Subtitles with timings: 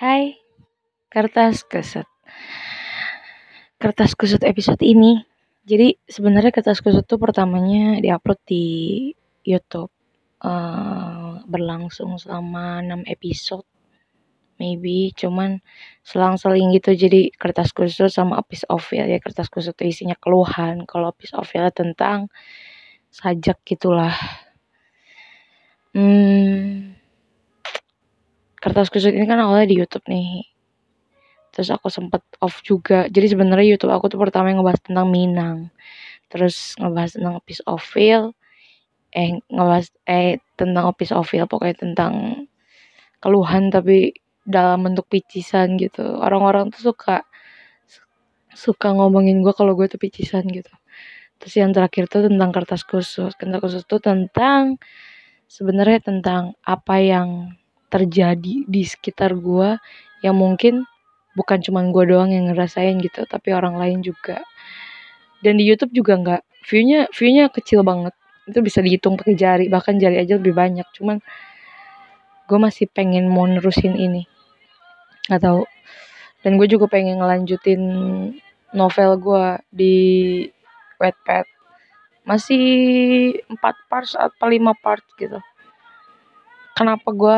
[0.00, 0.40] Hai,
[1.12, 2.08] kertas kusut.
[3.76, 5.20] Kertas kusut episode ini.
[5.68, 8.64] Jadi sebenarnya kertas kusut tuh pertamanya diupload di
[9.44, 9.92] YouTube.
[10.40, 13.68] Uh, berlangsung selama 6 episode
[14.56, 15.60] maybe cuman
[16.00, 21.12] selang-seling gitu jadi kertas kusut sama office office ya kertas kusut tuh isinya keluhan kalau
[21.12, 22.32] office office tentang
[23.12, 24.16] sajak gitulah
[25.92, 26.99] hmm,
[28.60, 30.44] kertas kusut ini kan awalnya di YouTube nih.
[31.50, 33.10] Terus aku sempet off juga.
[33.10, 35.58] Jadi sebenarnya YouTube aku tuh pertama yang ngebahas tentang Minang.
[36.30, 38.36] Terus ngebahas tentang Peace of Feel
[39.10, 42.46] eh ngebahas eh tentang Peace of Feel pokoknya tentang
[43.18, 44.14] keluhan tapi
[44.46, 46.04] dalam bentuk picisan gitu.
[46.20, 47.26] Orang-orang tuh suka
[48.54, 50.70] suka ngomongin gue kalau gue tuh picisan gitu.
[51.40, 53.32] Terus yang terakhir tuh tentang kertas khusus.
[53.34, 54.78] Kertas khusus tuh tentang
[55.50, 57.58] sebenarnya tentang apa yang
[57.90, 59.76] terjadi di sekitar gue
[60.22, 60.86] yang mungkin
[61.34, 64.40] bukan cuman gue doang yang ngerasain gitu tapi orang lain juga.
[65.40, 68.14] Dan di YouTube juga nggak viewnya viewnya kecil banget.
[68.46, 70.86] Itu bisa dihitung pakai jari bahkan jari aja lebih banyak.
[70.94, 71.18] Cuman
[72.46, 74.26] gue masih pengen mau nerusin ini.
[75.28, 75.62] Nggak tahu.
[76.40, 77.82] Dan gue juga pengen ngelanjutin
[78.72, 79.96] novel gue di
[81.00, 81.46] Wattpad.
[82.28, 82.64] Masih
[83.48, 85.40] empat parts atau lima part gitu.
[86.76, 87.36] Kenapa gue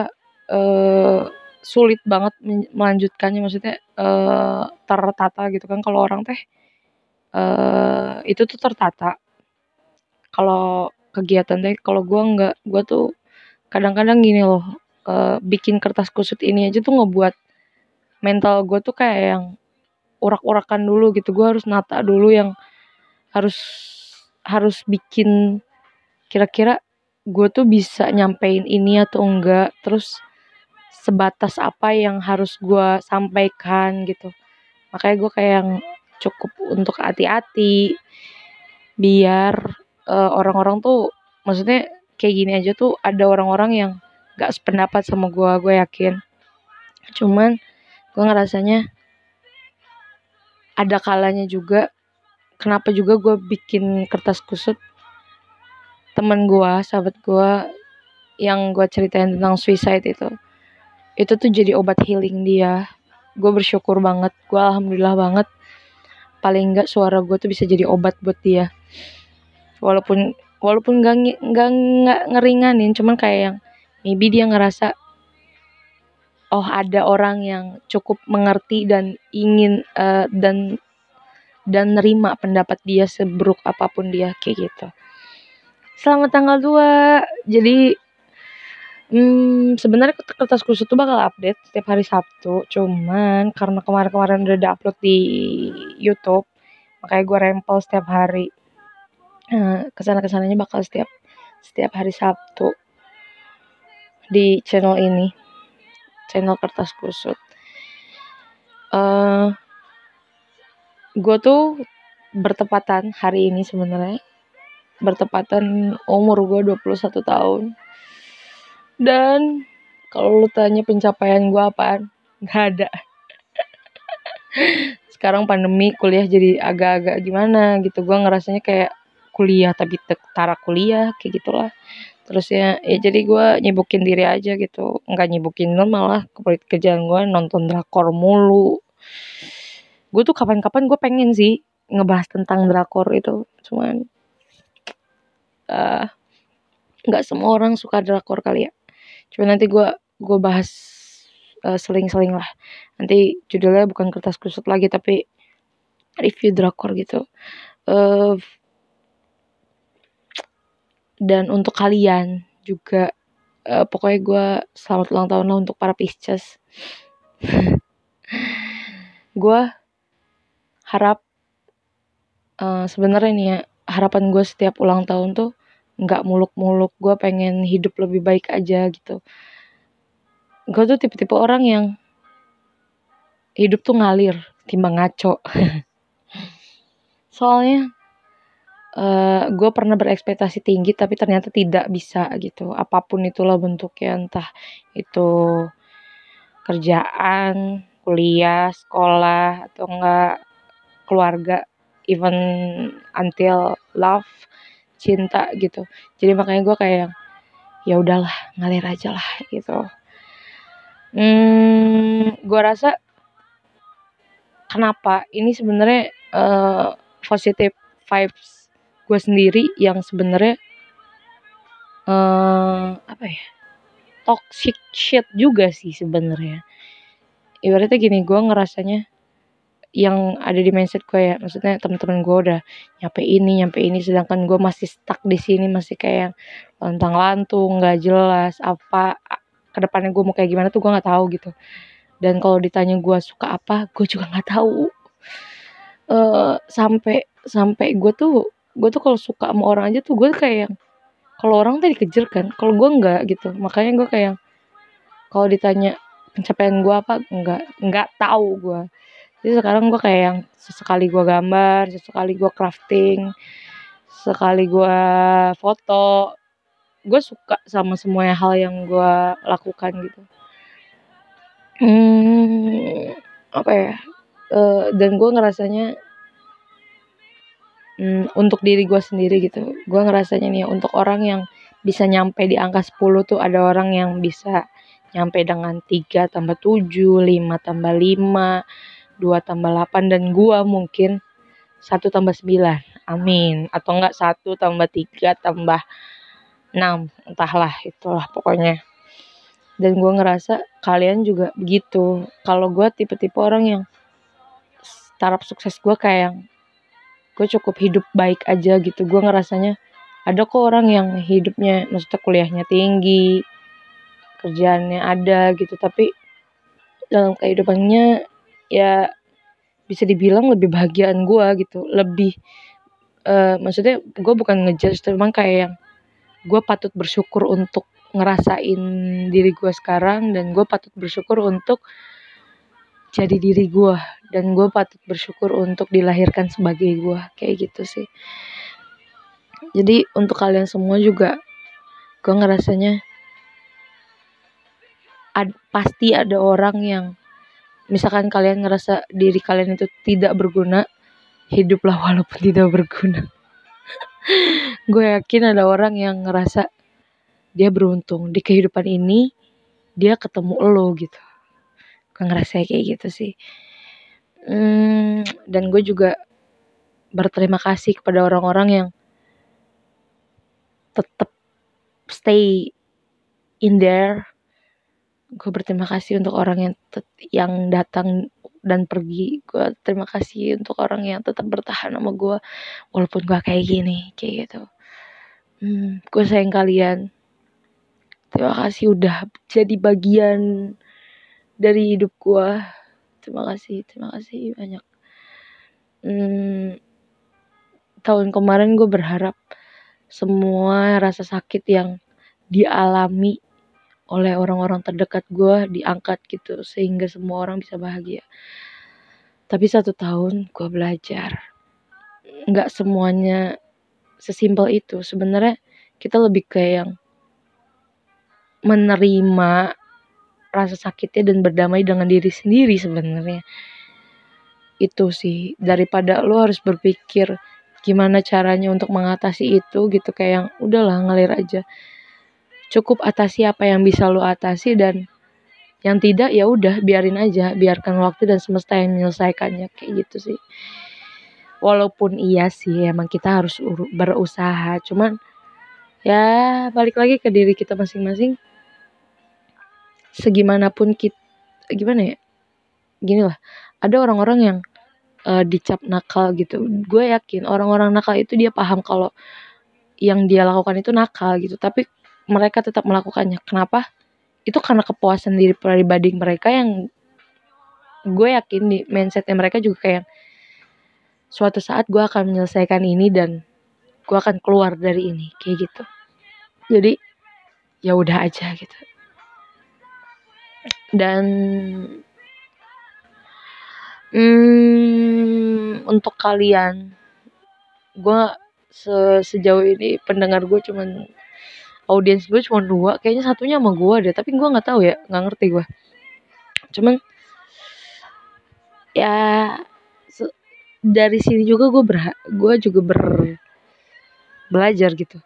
[0.50, 1.30] uh,
[1.62, 2.34] sulit banget
[2.74, 3.40] melanjutkannya.
[3.44, 5.80] Maksudnya uh, tertata gitu kan.
[5.84, 6.40] Kalau orang teh
[7.36, 9.18] uh, itu tuh tertata.
[10.32, 13.04] Kalau kegiatan teh kalau gue nggak gue tuh
[13.68, 14.64] kadang-kadang gini loh
[15.04, 17.36] uh, bikin kertas kusut ini aja tuh ngebuat
[18.24, 19.44] mental gue tuh kayak yang
[20.22, 21.34] urak-urakan dulu gitu.
[21.34, 22.54] Gue harus nata dulu yang
[23.34, 23.56] harus
[24.46, 25.60] harus bikin
[26.30, 26.78] kira-kira
[27.26, 29.74] gue tuh bisa nyampein ini atau enggak.
[29.82, 30.22] Terus
[30.92, 34.28] sebatas apa yang harus gue sampaikan gitu.
[34.92, 35.70] Makanya gue kayak yang
[36.20, 37.96] cukup untuk hati-hati
[38.94, 39.56] biar
[40.06, 41.10] uh, orang-orang tuh
[41.42, 43.92] maksudnya kayak gini aja tuh ada orang-orang yang
[44.38, 46.14] gak sependapat sama gue gue yakin.
[47.16, 47.58] Cuman
[48.14, 48.92] gue ngerasanya
[50.78, 51.90] ada kalanya juga
[52.60, 54.78] kenapa juga gue bikin kertas kusut?
[56.12, 57.50] Temen gue sahabat gue
[58.38, 60.28] yang gue ceritain tentang suicide itu
[61.16, 62.88] itu tuh jadi obat healing dia.
[63.36, 64.32] Gue bersyukur banget.
[64.48, 65.48] Gue alhamdulillah banget.
[66.40, 68.72] Paling enggak suara gue tuh bisa jadi obat buat dia.
[69.82, 71.70] Walaupun walaupun gak, gak,
[72.06, 73.56] gak ngeringanin cuman kayak yang
[74.06, 74.94] maybe dia ngerasa
[76.54, 80.78] oh ada orang yang cukup mengerti dan ingin uh, dan
[81.66, 84.86] dan nerima pendapat dia seburuk apa pun dia kayak gitu.
[85.98, 87.94] Selamat tanggal 2 jadi
[89.12, 94.96] Hmm, sebenarnya kertas khusus tuh bakal update setiap hari Sabtu, cuman karena kemarin-kemarin udah di-upload
[95.04, 95.18] di
[96.00, 96.48] YouTube,
[97.04, 98.48] makanya gue rempel setiap hari.
[99.92, 101.12] Ke sana ke sananya bakal setiap
[101.60, 102.72] setiap hari Sabtu
[104.32, 105.28] di channel ini,
[106.32, 107.36] channel kertas kusut.
[108.96, 109.52] Uh,
[111.12, 111.76] gue tuh
[112.32, 114.24] bertepatan hari ini sebenarnya
[115.04, 117.76] bertepatan umur gue 21 tahun
[119.02, 119.66] dan
[120.12, 122.12] kalau lu tanya pencapaian gue apaan?
[122.44, 122.88] Gak ada.
[125.08, 128.04] Sekarang pandemi kuliah jadi agak-agak gimana gitu.
[128.04, 128.92] Gue ngerasanya kayak
[129.32, 129.96] kuliah tapi
[130.36, 131.70] tara kuliah kayak gitulah.
[132.28, 135.00] Terus ya, ya jadi gue nyibukin diri aja gitu.
[135.08, 136.28] Nggak nyibukin lo malah
[136.68, 138.84] kerjaan gue nonton drakor mulu.
[140.12, 143.48] Gue tuh kapan-kapan gue pengen sih ngebahas tentang drakor itu.
[143.64, 144.04] Cuman
[145.72, 146.04] uh,
[147.08, 148.72] nggak semua orang suka drakor kali ya
[149.32, 149.86] cuma nanti gue
[150.22, 150.68] gue bahas
[151.66, 152.46] uh, seling-seling lah.
[153.00, 155.26] Nanti judulnya bukan kertas kusut lagi tapi
[156.20, 157.26] review drakor gitu.
[157.88, 158.38] Uh,
[161.22, 163.10] dan untuk kalian juga
[163.66, 166.58] uh, pokoknya gue selamat ulang tahun lah untuk para Pisces.
[169.32, 169.60] Gue
[170.84, 171.24] harap
[172.60, 173.58] uh, sebenarnya nih ya
[173.88, 175.50] harapan gue setiap ulang tahun tuh
[176.02, 179.22] nggak muluk-muluk gue pengen hidup lebih baik aja gitu.
[180.66, 181.84] Gue tuh tipe-tipe orang yang
[183.54, 185.38] hidup tuh ngalir timbang ngaco.
[187.36, 187.90] Soalnya
[188.96, 192.74] uh, gue pernah berekspektasi tinggi tapi ternyata tidak bisa gitu.
[192.74, 194.48] Apa pun itulah bentuknya entah
[194.92, 195.30] itu
[196.62, 200.42] kerjaan kuliah sekolah atau enggak
[201.06, 201.66] keluarga
[202.10, 202.34] even
[203.14, 204.26] until love
[205.02, 205.82] cinta gitu.
[206.22, 207.10] Jadi makanya gue kayak
[207.82, 209.82] ya udahlah ngalir aja lah gitu.
[211.12, 212.96] Hmm, gue rasa
[214.70, 216.94] kenapa ini sebenarnya uh,
[217.26, 217.74] positive
[218.06, 218.70] vibes
[219.10, 220.56] gue sendiri yang sebenarnya
[222.08, 223.44] uh, apa ya
[224.22, 226.62] toxic shit juga sih sebenarnya.
[227.60, 229.11] Ibaratnya gini gue ngerasanya
[229.92, 231.34] yang ada di mindset gue ya.
[231.36, 232.60] Maksudnya teman-teman gue udah
[233.04, 236.32] nyampe ini nyampe ini sedangkan gue masih stuck di sini masih kayak
[236.80, 239.20] lantang lantung nggak jelas apa
[239.72, 241.50] ke depannya gue mau kayak gimana tuh gue nggak tahu gitu.
[242.18, 244.88] Dan kalau ditanya gue suka apa gue juga nggak tahu.
[246.08, 250.72] Uh, sampai sampai gue tuh gue tuh kalau suka sama orang aja tuh gue kayak
[251.40, 253.52] kalau orang tuh dikejar kan kalau gue nggak gitu.
[253.60, 254.34] Makanya gue kayak
[255.28, 256.00] kalau ditanya
[256.32, 258.80] pencapaian gue apa nggak nggak tahu gue
[259.42, 263.34] jadi sekarang gue kayak yang sesekali gue gambar sesekali gue crafting
[264.06, 264.98] sekali gue
[265.58, 266.38] foto
[267.02, 270.22] gue suka sama semua hal yang gue lakukan gitu.
[271.82, 273.18] Hmm,
[273.50, 273.94] apa ya?
[274.52, 275.98] Uh, dan gue ngerasanya
[277.98, 279.74] hmm, untuk diri gue sendiri gitu.
[279.90, 281.40] Gue ngerasanya nih untuk orang yang
[281.82, 284.70] bisa nyampe di angka 10 tuh ada orang yang bisa
[285.10, 291.20] nyampe dengan 3 tambah 7, 5 tambah 5 2 tambah 8 dan gua mungkin
[291.82, 292.80] 1 tambah 9
[293.10, 293.68] amin.
[293.74, 295.80] Atau enggak 1 tambah 3 tambah
[296.72, 298.80] 6 entahlah itulah pokoknya.
[299.80, 302.24] Dan gua ngerasa kalian juga begitu.
[302.46, 303.82] Kalau gua tipe-tipe orang yang
[305.20, 306.36] taraf sukses gua kayak yang
[307.32, 309.08] gue cukup hidup baik aja gitu.
[309.08, 309.80] Gue ngerasanya
[310.28, 313.42] ada kok orang yang hidupnya maksudnya kuliahnya tinggi
[314.44, 315.74] kerjaannya ada gitu.
[315.80, 316.12] Tapi
[317.08, 318.26] dalam kehidupannya
[318.72, 319.12] ya
[319.84, 321.84] bisa dibilang lebih bahagiaan gue gitu.
[321.84, 322.32] Lebih
[323.28, 325.74] uh, maksudnya gue bukan ngejudge tapi emang kayak yang
[326.48, 327.84] gue patut bersyukur untuk
[328.16, 328.80] ngerasain
[329.28, 331.84] diri gue sekarang dan gue patut bersyukur untuk
[333.12, 333.96] jadi diri gue
[334.32, 338.06] dan gue patut bersyukur untuk dilahirkan sebagai gue kayak gitu sih.
[339.72, 341.36] Jadi untuk kalian semua juga
[342.24, 343.00] gue ngerasanya
[345.36, 347.04] ad, pasti ada orang yang
[347.92, 350.88] misalkan kalian ngerasa diri kalian itu tidak berguna
[351.52, 353.28] hiduplah walaupun tidak berguna.
[354.92, 356.72] Gue yakin ada orang yang ngerasa
[357.52, 359.28] dia beruntung di kehidupan ini
[359.92, 361.20] dia ketemu lo gitu.
[362.16, 363.32] Gue ngerasa kayak gitu sih.
[364.48, 366.16] Hmm, dan gue juga
[367.12, 368.88] berterima kasih kepada orang-orang yang
[370.96, 371.28] tetap
[372.08, 372.72] stay
[373.60, 374.31] in there
[375.32, 376.74] gue berterima kasih untuk orang yang
[377.32, 378.28] yang datang
[378.62, 379.40] dan pergi.
[379.42, 382.36] Gue terima kasih untuk orang yang tetap bertahan sama gue
[382.94, 384.62] walaupun gue kayak gini kayak gitu.
[385.62, 386.98] Hmm, gue sayang kalian.
[388.32, 390.72] Terima kasih udah jadi bagian
[391.60, 392.48] dari hidup gue
[393.22, 394.84] terima kasih terima kasih banyak.
[396.02, 396.82] Hmm,
[398.02, 399.38] tahun kemarin gue berharap
[400.10, 402.02] semua rasa sakit yang
[402.50, 403.38] dialami
[404.12, 408.20] oleh orang-orang terdekat gue diangkat gitu sehingga semua orang bisa bahagia.
[409.48, 411.40] Tapi satu tahun gue belajar
[412.44, 413.56] nggak semuanya
[414.20, 415.00] sesimpel itu.
[415.00, 415.56] Sebenarnya
[415.96, 416.90] kita lebih kayak yang
[418.62, 419.72] menerima
[420.52, 423.40] rasa sakitnya dan berdamai dengan diri sendiri sebenarnya.
[424.76, 427.32] Itu sih daripada lo harus berpikir
[427.82, 431.66] gimana caranya untuk mengatasi itu gitu kayak yang udahlah ngalir aja
[432.72, 435.04] cukup atasi apa yang bisa lo atasi dan
[435.84, 440.38] yang tidak ya udah biarin aja biarkan waktu dan semesta yang menyelesaikannya kayak gitu sih.
[441.60, 443.60] Walaupun iya sih emang kita harus
[443.92, 445.20] berusaha cuman
[446.02, 446.24] ya
[446.72, 448.40] balik lagi ke diri kita masing-masing.
[450.16, 451.18] Segimanapun kita
[451.76, 452.16] gimana ya?
[453.04, 453.36] Gini lah
[453.82, 454.58] ada orang-orang yang
[455.28, 456.62] uh, dicap nakal gitu.
[456.86, 459.10] Gue yakin orang-orang nakal itu dia paham kalau
[459.98, 461.86] yang dia lakukan itu nakal gitu tapi
[462.26, 463.38] mereka tetap melakukannya.
[463.42, 463.90] Kenapa?
[464.42, 466.90] Itu karena kepuasan diri pribadi mereka yang
[468.02, 470.04] gue yakin di mindsetnya mereka juga kayak
[471.30, 473.46] suatu saat gue akan menyelesaikan ini dan
[474.04, 475.82] gue akan keluar dari ini kayak gitu.
[476.68, 476.92] Jadi
[477.82, 478.78] ya udah aja gitu.
[480.92, 481.24] Dan
[484.12, 486.92] hmm, untuk kalian
[487.96, 488.20] gue
[488.72, 491.04] se sejauh ini pendengar gue cuman
[491.90, 495.22] audiens gue cuma dua kayaknya satunya sama gue deh tapi gue nggak tahu ya nggak
[495.26, 495.64] ngerti gue
[496.72, 496.94] cuman
[498.92, 499.14] ya
[500.82, 501.96] dari sini juga gue ber
[502.26, 503.00] gue juga ber
[504.50, 505.22] belajar gitu.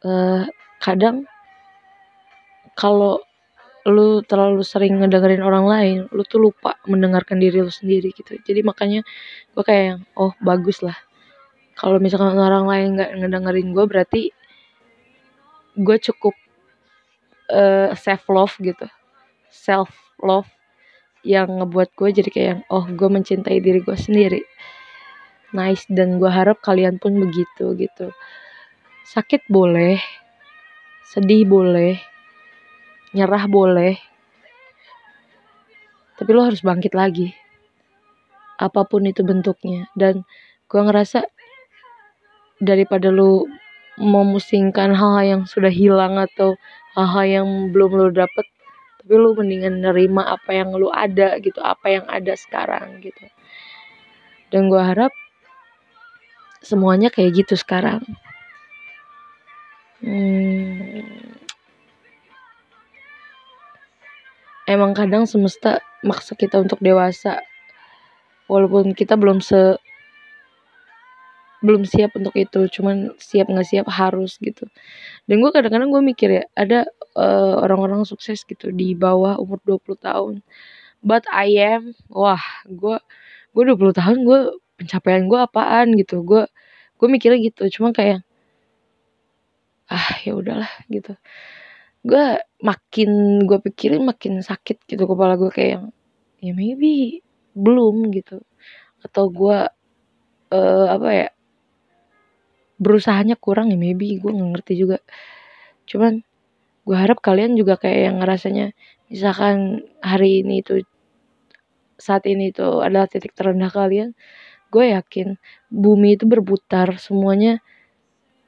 [0.00, 0.48] Uh,
[0.80, 1.28] kadang
[2.74, 3.20] kalau
[3.84, 8.40] lu terlalu sering ngedengerin orang lain lu tuh lupa mendengarkan diri lu sendiri gitu.
[8.40, 9.04] Jadi makanya
[9.52, 10.96] gue kayak oh bagus lah.
[11.76, 14.22] Kalau misalkan orang lain nggak ngedengerin gue berarti
[15.80, 16.36] gue cukup
[17.48, 18.86] uh, self love gitu.
[19.48, 20.48] Self love
[21.24, 24.44] yang ngebuat gue jadi kayak oh gue mencintai diri gue sendiri.
[25.56, 28.12] Nice dan gue harap kalian pun begitu gitu.
[29.08, 29.98] Sakit boleh
[31.10, 31.98] sedih boleh
[33.10, 33.98] nyerah boleh
[36.20, 37.32] tapi lo harus bangkit lagi.
[38.60, 39.88] Apa pun itu bentuknya.
[39.96, 40.28] Dan
[40.68, 41.24] gue ngerasa
[42.60, 43.48] daripada lu
[43.98, 46.54] memusingkan hal-hal yang sudah hilang atau
[46.94, 48.46] hal-hal yang belum lu dapet
[49.00, 53.24] tapi lu mendingan nerima apa yang lu ada gitu apa yang ada sekarang gitu.
[54.52, 55.10] Dan gue harap
[56.60, 58.04] semuanya kayak gitu sekarang.
[60.04, 61.30] Hmm,
[64.70, 67.42] emang kadang semesta maksa kita untuk dewasa
[68.46, 69.74] walaupun kita belum se
[71.60, 74.64] belum siap untuk itu cuman siap nggak siap harus gitu.
[75.28, 80.00] Dan gue kadang-kadang gue mikir ya ada uh, orang-orang sukses gitu di bawah umur 20
[80.00, 80.34] tahun.
[81.04, 82.96] But I am wah gue
[83.52, 84.40] gue 20 tahun gue
[84.80, 86.24] pencapaian gue apaan gitu.
[86.24, 86.48] Gue
[87.00, 88.24] gue mikirnya gitu cuma kayak
[89.92, 91.12] ah ya udahlah gitu.
[92.04, 93.10] Gue makin
[93.44, 95.92] gue pikirin makin sakit gitu kepala gue kayak
[96.40, 97.20] ya maybe
[97.52, 98.40] belum gitu.
[99.04, 99.58] Atau gue
[100.52, 101.28] uh, apa ya
[102.80, 104.98] berusahanya kurang ya maybe gue nggak ngerti juga.
[105.84, 106.24] Cuman
[106.88, 108.66] gue harap kalian juga kayak yang ngerasanya
[109.12, 110.82] misalkan hari ini itu
[112.00, 114.16] saat ini itu adalah titik terendah kalian
[114.70, 115.36] gue yakin
[115.68, 117.60] bumi itu berputar semuanya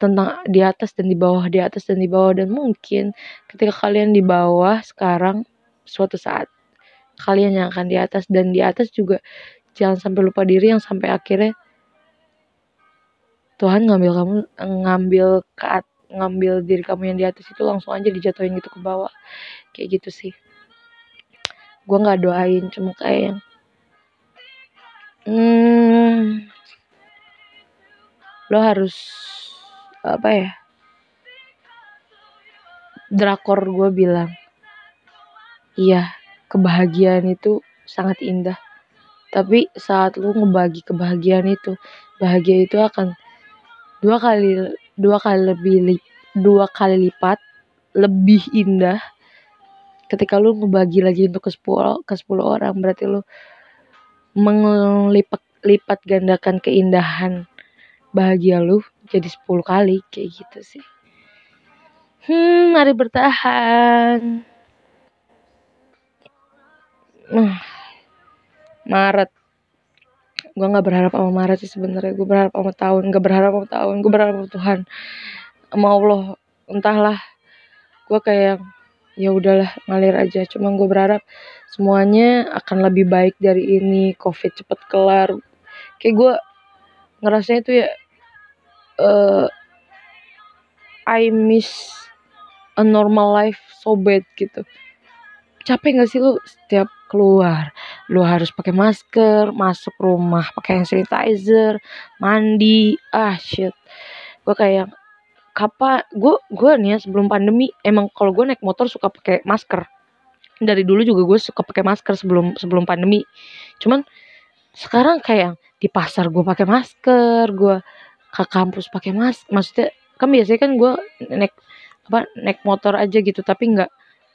[0.02, 2.34] tentang di atas dan di bawah di atas dan di bawah.
[2.34, 3.14] Dan mungkin
[3.46, 5.46] ketika kalian di bawah sekarang
[5.86, 6.50] suatu saat
[7.22, 8.26] kalian yang akan di atas.
[8.26, 9.22] Dan di atas juga
[9.78, 11.54] jangan sampai lupa diri yang sampai akhirnya
[13.62, 15.66] Tuhan ngambil kamu ngambil ke
[16.10, 19.14] ngambil diri kamu yang di atas itu langsung aja dijatuhin gitu ke bawah.
[19.70, 20.32] Kayak gitu sih.
[21.86, 23.38] Gue nggak doain cuma kayak yang
[25.30, 26.50] hmm,
[28.50, 28.98] lo harus
[30.02, 30.50] apa ya
[33.14, 34.34] drakor gue bilang
[35.78, 36.10] iya
[36.50, 38.58] kebahagiaan itu sangat indah.
[39.30, 41.78] Tapi saat lo ngebagi kebahagiaan itu
[42.18, 43.14] bahagia itu akan
[44.02, 45.96] dua kali dua kali lebih
[46.34, 47.38] dua kali lipat
[47.94, 48.98] lebih indah
[50.10, 52.76] ketika lu ngebagi lagi untuk ke sepuluh ke sepuluh orang.
[52.76, 53.22] Berarti lu
[54.36, 57.46] melipat lipat gandakan keindahan
[58.10, 60.84] bahagia lu jadi sepuluh kali kayak gitu sih.
[62.28, 64.44] Hmm mari bertahan.
[68.82, 69.30] Maret
[70.52, 72.12] gue nggak berharap sama Maret sih sebenarnya.
[72.12, 73.94] Gue berharap sama tahun gak berharap sama tahun.
[74.04, 74.78] Gue berharap sama Tuhan
[75.72, 76.22] sama Allah.
[76.68, 77.18] Entahlah
[78.08, 78.56] gue kayak
[79.16, 80.44] ya udahlah ngalir aja.
[80.48, 81.22] Cuma gue berharap
[81.72, 84.12] semuanya akan lebih baik dari ini.
[84.16, 85.32] Covid cepet kelar.
[85.96, 86.32] Kayak gue
[87.22, 87.88] ngerasanya tuh ya
[89.00, 89.46] uh,
[91.06, 91.90] I miss
[92.76, 94.66] a normal life so bad gitu
[95.62, 97.70] capek gak sih lu setiap keluar?
[98.10, 101.78] Lu harus pakai masker masuk rumah pakai hand sanitizer
[102.18, 102.98] mandi.
[103.14, 103.74] Ah shit.
[104.42, 104.90] Gue kayak
[105.54, 106.02] kapan?
[106.14, 109.86] Gue gue nih ya sebelum pandemi emang kalau gue naik motor suka pakai masker.
[110.62, 113.22] Dari dulu juga gue suka pakai masker sebelum sebelum pandemi.
[113.82, 114.06] Cuman
[114.72, 117.76] sekarang kayak di pasar gue pakai masker gue
[118.32, 120.92] ke kampus pakai masker maksudnya kan biasanya kan gue
[121.28, 121.54] naik
[122.08, 123.90] apa naik motor aja gitu tapi nggak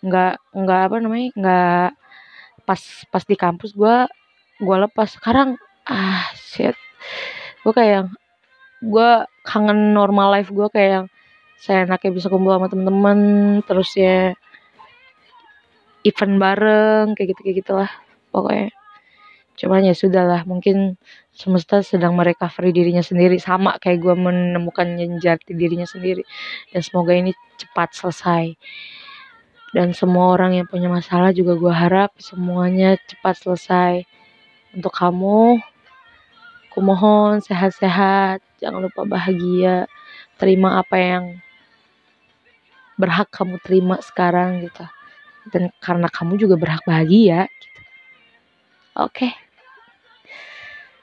[0.06, 1.88] nggak nggak apa namanya nggak
[2.68, 3.96] pas pas di kampus gue
[4.62, 5.08] gue lepas.
[5.08, 5.56] Sekarang
[5.88, 6.75] ah shit.
[7.63, 8.12] Gue kayak
[8.84, 9.10] gue
[9.48, 11.10] kangen normal life gue kayak
[11.58, 13.20] saya enaknya bisa kumpul sama temen-temen
[13.66, 14.38] terus ya
[16.06, 17.92] event bareng kayak gitu kayak gitulah
[18.30, 18.70] pokoknya.
[19.58, 21.01] Cuman ya sudah lah mungkin
[21.34, 23.42] semesta sedang merecovery dirinya sendiri.
[23.42, 24.86] Sama kayak gue menemukan
[25.18, 26.22] jati dirinya sendiri.
[26.70, 28.54] Dan semoga ini cepat selesai
[29.77, 34.10] dan semua orang yang punya masalah juga gue harap semuanya cepat selesai.
[34.74, 35.62] Untuk kamu
[36.65, 38.41] aku mohon sehat-sehat.
[38.57, 39.86] Jangan lupa bahagia.
[40.41, 41.24] Terima apa yang
[42.98, 44.81] berhak kamu terima sekarang gitu.
[45.53, 47.81] Dan karena kamu juga berhak bahagia gitu.
[48.98, 49.29] Oke.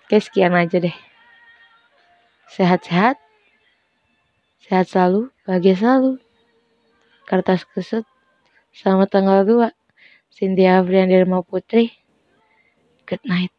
[0.03, 0.97] Oke sekian aja deh.
[2.51, 3.23] Sehat-sehat.
[4.67, 6.19] Sehat selalu bahagia selalu.
[7.31, 8.03] Kertas kesut
[8.75, 9.71] Selamat tanggal 2.
[10.35, 11.95] Cynthia Afrian Dharma Putri
[13.07, 13.55] good night